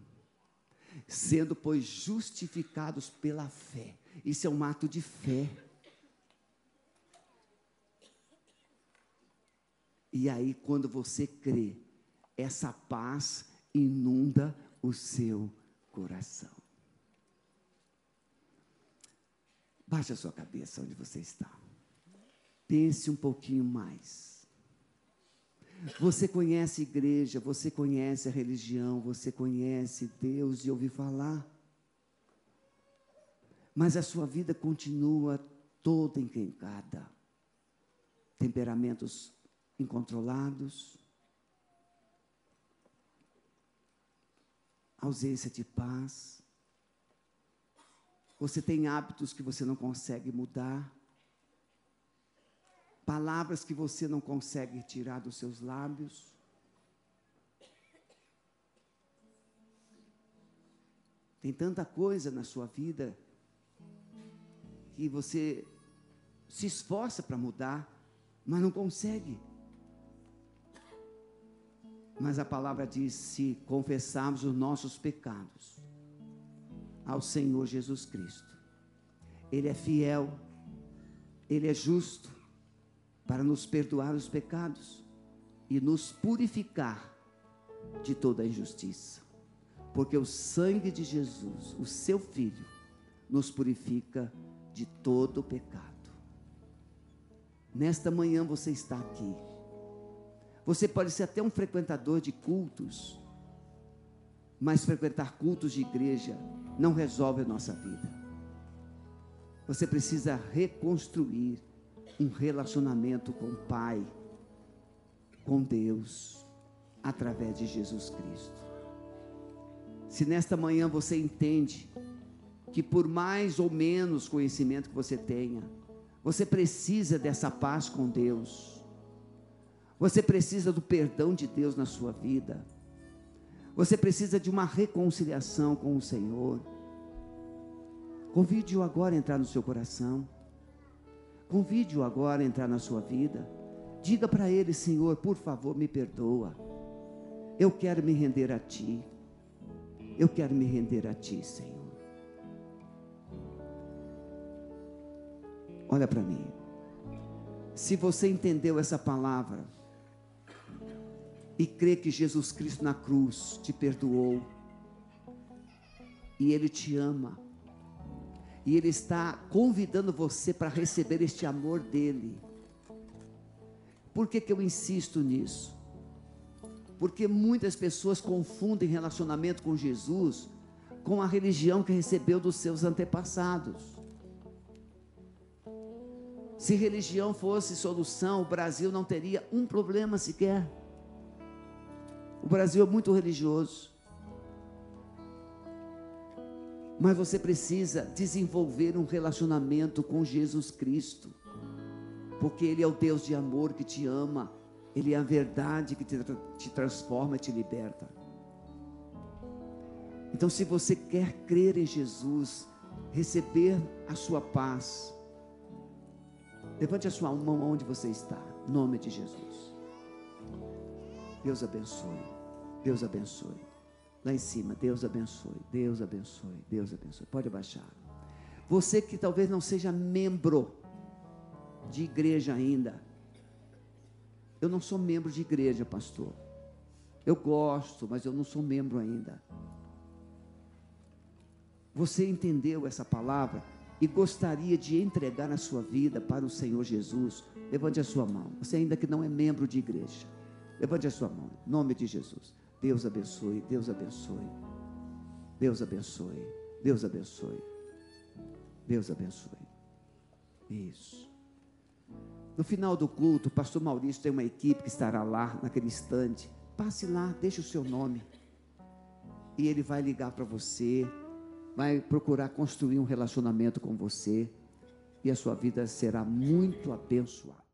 sendo, 1.12 1.56
pois, 1.56 1.84
justificados 1.84 3.10
pela 3.10 3.50
fé. 3.50 3.98
Isso 4.24 4.48
é 4.48 4.50
um 4.50 4.64
ato 4.64 4.88
de 4.88 5.02
fé. 5.02 5.50
E 10.12 10.30
aí, 10.30 10.54
quando 10.54 10.90
você 10.90 11.26
crê, 11.28 11.78
essa 12.38 12.72
paz 12.74 13.46
inunda 13.74 14.56
o 14.82 14.94
seu 14.94 15.52
coração. 15.92 16.50
Baixe 19.86 20.14
a 20.14 20.16
sua 20.16 20.32
cabeça 20.32 20.82
onde 20.82 20.94
você 20.94 21.20
está. 21.20 21.52
Pense 22.68 23.12
um 23.12 23.16
pouquinho 23.16 23.64
mais. 23.64 24.48
Você 26.00 26.28
conhece 26.28 26.84
igreja, 26.84 27.40
você 27.40 27.70
conhece 27.70 28.30
a 28.30 28.32
religião, 28.32 29.02
você 29.02 29.32
conhece 29.32 30.10
Deus 30.22 30.64
e 30.64 30.72
ouvi 30.72 30.88
falar. 30.88 31.46
Mas 33.76 33.98
a 33.98 34.04
sua 34.04 34.26
vida 34.26 34.54
continua 34.54 35.38
toda 35.82 36.20
encrencada. 36.20 37.10
Temperamentos 38.38 39.34
incontrolados, 39.80 40.98
ausência 45.02 45.50
de 45.50 45.66
paz. 45.66 46.42
Você 48.40 48.62
tem 48.62 48.88
hábitos 48.88 49.34
que 49.34 49.44
você 49.44 49.66
não 49.66 49.76
consegue 49.76 50.32
mudar 50.32 51.02
palavras 53.12 53.64
que 53.66 53.74
você 53.74 54.08
não 54.08 54.22
consegue 54.22 54.82
tirar 54.84 55.20
dos 55.20 55.36
seus 55.36 55.60
lábios. 55.60 56.34
Tem 61.42 61.52
tanta 61.52 61.84
coisa 61.84 62.32
na 62.32 62.46
sua 62.46 62.68
vida 62.68 63.18
que 64.96 65.10
você 65.10 65.66
se 66.48 66.68
esforça 66.68 67.22
para 67.22 67.38
mudar, 67.38 67.80
mas 68.46 68.62
não 68.62 68.72
consegue. 68.72 69.38
Mas 72.22 72.38
a 72.38 72.46
palavra 72.46 72.86
diz: 72.86 73.14
se 73.14 73.58
confessarmos 73.66 74.44
os 74.44 74.56
nossos 74.56 74.96
pecados 74.96 75.82
ao 77.04 77.20
Senhor 77.20 77.66
Jesus 77.66 78.06
Cristo, 78.06 78.56
Ele 79.52 79.68
é 79.68 79.74
fiel, 79.74 80.40
Ele 81.50 81.68
é 81.68 81.74
justo 81.74 82.30
para 83.26 83.44
nos 83.44 83.66
perdoar 83.66 84.14
os 84.14 84.28
pecados 84.28 85.04
e 85.68 85.82
nos 85.82 86.12
purificar 86.12 87.12
de 88.04 88.14
toda 88.14 88.46
injustiça. 88.46 89.22
Porque 89.92 90.16
o 90.16 90.26
sangue 90.26 90.92
de 90.92 91.04
Jesus, 91.04 91.76
o 91.80 91.88
seu 91.88 92.20
Filho, 92.20 92.66
nos 93.28 93.50
purifica 93.50 94.32
de 94.74 94.86
todo 94.86 95.42
pecado. 95.42 96.12
Nesta 97.74 98.12
manhã 98.12 98.44
você 98.44 98.70
está 98.70 99.00
aqui. 99.00 99.36
Você 100.66 100.88
pode 100.88 101.12
ser 101.12 101.24
até 101.24 101.42
um 101.42 101.50
frequentador 101.50 102.22
de 102.22 102.32
cultos, 102.32 103.20
mas 104.60 104.86
frequentar 104.86 105.38
cultos 105.38 105.72
de 105.74 105.82
igreja 105.82 106.38
não 106.78 106.94
resolve 106.94 107.42
a 107.42 107.46
nossa 107.46 107.74
vida. 107.74 108.22
Você 109.68 109.88
precisa 109.88 110.40
reconstruir 110.52 111.60
um 112.20 112.28
relacionamento 112.28 113.34
com 113.34 113.48
o 113.48 113.56
Pai, 113.56 114.06
com 115.44 115.64
Deus, 115.64 116.46
através 117.02 117.58
de 117.58 117.66
Jesus 117.66 118.10
Cristo. 118.10 118.62
Se 120.08 120.26
nesta 120.26 120.56
manhã 120.56 120.88
você 120.88 121.18
entende 121.18 121.90
que 122.72 122.84
por 122.84 123.08
mais 123.08 123.60
ou 123.60 123.70
menos 123.70 124.28
conhecimento 124.28 124.90
que 124.90 124.96
você 124.96 125.18
tenha, 125.18 125.62
Você 126.24 126.46
precisa 126.46 127.18
dessa 127.18 127.50
paz 127.50 127.90
com 127.90 128.08
Deus. 128.08 128.81
Você 130.02 130.20
precisa 130.24 130.74
do 130.74 130.82
perdão 130.82 131.32
de 131.32 131.46
Deus 131.46 131.76
na 131.76 131.86
sua 131.86 132.12
vida. 132.12 132.66
Você 133.76 133.96
precisa 133.96 134.40
de 134.40 134.50
uma 134.50 134.66
reconciliação 134.66 135.76
com 135.76 135.96
o 135.96 136.02
Senhor. 136.02 136.60
Convide-o 138.34 138.82
agora 138.82 139.14
a 139.14 139.18
entrar 139.20 139.38
no 139.38 139.46
seu 139.46 139.62
coração. 139.62 140.28
Convide-o 141.48 142.02
agora 142.02 142.42
a 142.42 142.46
entrar 142.46 142.68
na 142.68 142.80
sua 142.80 143.00
vida. 143.00 143.48
Diga 144.02 144.28
para 144.28 144.50
ele, 144.50 144.74
Senhor, 144.74 145.18
por 145.18 145.36
favor, 145.36 145.78
me 145.78 145.88
perdoa. 145.88 146.56
Eu 147.60 147.70
quero 147.70 148.02
me 148.02 148.14
render 148.14 148.52
a 148.52 148.58
Ti. 148.58 149.06
Eu 150.18 150.28
quero 150.28 150.56
me 150.56 150.66
render 150.66 151.06
a 151.06 151.14
Ti, 151.14 151.46
Senhor. 151.46 151.92
Olha 155.88 156.08
para 156.08 156.24
mim. 156.24 156.44
Se 157.76 157.96
você 157.96 158.28
entendeu 158.28 158.80
essa 158.80 158.98
palavra 158.98 159.80
e 161.62 161.68
crê 161.68 161.96
que 161.96 162.10
Jesus 162.10 162.52
Cristo 162.52 162.84
na 162.84 162.92
cruz 162.92 163.60
te 163.62 163.72
perdoou 163.72 164.42
e 166.40 166.54
Ele 166.54 166.68
te 166.68 166.98
ama 166.98 167.38
e 168.66 168.76
Ele 168.76 168.88
está 168.88 169.34
convidando 169.52 170.12
você 170.12 170.56
para 170.56 170.70
receber 170.70 171.22
este 171.22 171.46
amor 171.46 171.80
dele. 171.80 172.36
Por 174.12 174.28
que, 174.28 174.42
que 174.42 174.52
eu 174.52 174.60
insisto 174.60 175.20
nisso? 175.20 175.78
Porque 176.98 177.28
muitas 177.28 177.76
pessoas 177.76 178.20
confundem 178.20 178.90
relacionamento 178.90 179.62
com 179.62 179.78
Jesus 179.78 180.50
com 181.04 181.22
a 181.22 181.28
religião 181.28 181.84
que 181.84 181.94
recebeu 181.94 182.40
dos 182.40 182.56
seus 182.56 182.84
antepassados. 182.84 183.84
Se 186.58 186.74
religião 186.74 187.36
fosse 187.36 187.76
solução, 187.76 188.42
o 188.42 188.46
Brasil 188.46 188.92
não 188.92 189.04
teria 189.04 189.48
um 189.54 189.68
problema 189.68 190.18
sequer. 190.18 190.81
Brasil 192.52 192.86
é 192.86 192.90
muito 192.90 193.12
religioso. 193.14 193.92
Mas 197.00 197.18
você 197.18 197.40
precisa 197.40 198.04
desenvolver 198.04 198.96
um 198.96 199.06
relacionamento 199.06 200.04
com 200.04 200.24
Jesus 200.24 200.70
Cristo, 200.70 201.34
porque 202.40 202.66
Ele 202.66 202.84
é 202.84 202.88
o 202.88 202.92
Deus 202.92 203.26
de 203.26 203.34
amor 203.34 203.74
que 203.74 203.84
te 203.84 204.06
ama, 204.06 204.52
Ele 204.96 205.14
é 205.14 205.18
a 205.18 205.24
verdade 205.24 205.96
que 205.96 206.04
te, 206.04 206.20
te 206.58 206.70
transforma 206.70 207.38
e 207.38 207.40
te 207.40 207.52
liberta. 207.52 208.08
Então, 210.34 210.48
se 210.48 210.64
você 210.64 210.96
quer 210.96 211.34
crer 211.48 211.78
em 211.78 211.86
Jesus, 211.86 212.68
receber 213.12 213.82
a 214.08 214.14
sua 214.14 214.40
paz, 214.40 215.14
levante 216.80 217.08
a 217.08 217.12
sua 217.12 217.34
mão 217.34 217.72
onde 217.72 217.84
você 217.84 218.10
está, 218.10 218.42
em 218.68 218.72
nome 218.72 219.00
de 219.00 219.10
Jesus. 219.10 219.76
Deus 221.44 221.64
abençoe, 221.64 222.41
Deus 222.84 223.04
abençoe. 223.04 223.72
Lá 224.24 224.34
em 224.34 224.38
cima, 224.38 224.76
Deus 224.76 225.04
abençoe, 225.04 225.56
Deus 225.72 226.02
abençoe, 226.02 226.64
Deus 226.70 226.94
abençoe. 226.94 227.26
Pode 227.26 227.48
abaixar. 227.48 227.88
Você 228.70 229.02
que 229.02 229.18
talvez 229.18 229.50
não 229.50 229.60
seja 229.60 229.92
membro 229.92 230.72
de 231.90 232.04
igreja 232.04 232.54
ainda. 232.54 233.02
Eu 234.62 234.70
não 234.70 234.80
sou 234.80 234.98
membro 234.98 235.32
de 235.32 235.42
igreja, 235.42 235.84
pastor. 235.84 236.34
Eu 237.26 237.36
gosto, 237.36 238.08
mas 238.10 238.26
eu 238.26 238.32
não 238.32 238.44
sou 238.44 238.62
membro 238.62 239.00
ainda. 239.00 239.42
Você 241.94 242.28
entendeu 242.28 242.88
essa 242.88 243.04
palavra 243.04 243.64
e 244.00 244.08
gostaria 244.08 244.78
de 244.78 245.02
entregar 245.02 245.52
a 245.52 245.58
sua 245.58 245.82
vida 245.82 246.22
para 246.22 246.46
o 246.46 246.50
Senhor 246.50 246.84
Jesus? 246.84 247.44
Levante 247.72 248.00
a 248.00 248.04
sua 248.04 248.26
mão. 248.26 248.54
Você 248.60 248.78
ainda 248.78 248.96
que 248.96 249.08
não 249.08 249.24
é 249.24 249.28
membro 249.28 249.68
de 249.68 249.80
igreja. 249.80 250.26
Levante 250.80 251.08
a 251.08 251.12
sua 251.12 251.28
mão. 251.28 251.50
Em 251.68 251.70
nome 251.70 251.94
de 251.94 252.08
Jesus. 252.08 252.54
Deus 252.82 253.06
abençoe, 253.06 253.62
Deus 253.70 253.90
abençoe. 253.90 254.50
Deus 255.60 255.82
abençoe, 255.82 256.48
Deus 256.84 257.06
abençoe. 257.06 257.62
Deus 258.88 259.12
abençoe. 259.12 259.60
Isso. 260.70 261.30
No 262.58 262.64
final 262.64 262.98
do 262.98 263.08
culto, 263.08 263.48
o 263.48 263.52
pastor 263.52 263.82
Maurício 263.82 264.22
tem 264.22 264.32
uma 264.32 264.44
equipe 264.44 264.82
que 264.82 264.90
estará 264.90 265.24
lá 265.24 265.60
naquele 265.62 265.88
instante. 265.88 266.50
Passe 266.76 267.06
lá, 267.06 267.36
deixe 267.40 267.60
o 267.60 267.64
seu 267.64 267.84
nome. 267.84 268.22
E 269.58 269.68
ele 269.68 269.84
vai 269.84 270.02
ligar 270.02 270.32
para 270.32 270.44
você, 270.44 271.08
vai 271.76 272.02
procurar 272.02 272.50
construir 272.50 273.00
um 273.00 273.04
relacionamento 273.04 273.80
com 273.80 273.96
você. 273.96 274.50
E 275.24 275.30
a 275.30 275.36
sua 275.36 275.54
vida 275.54 275.86
será 275.86 276.26
muito 276.26 276.92
abençoada. 276.92 277.71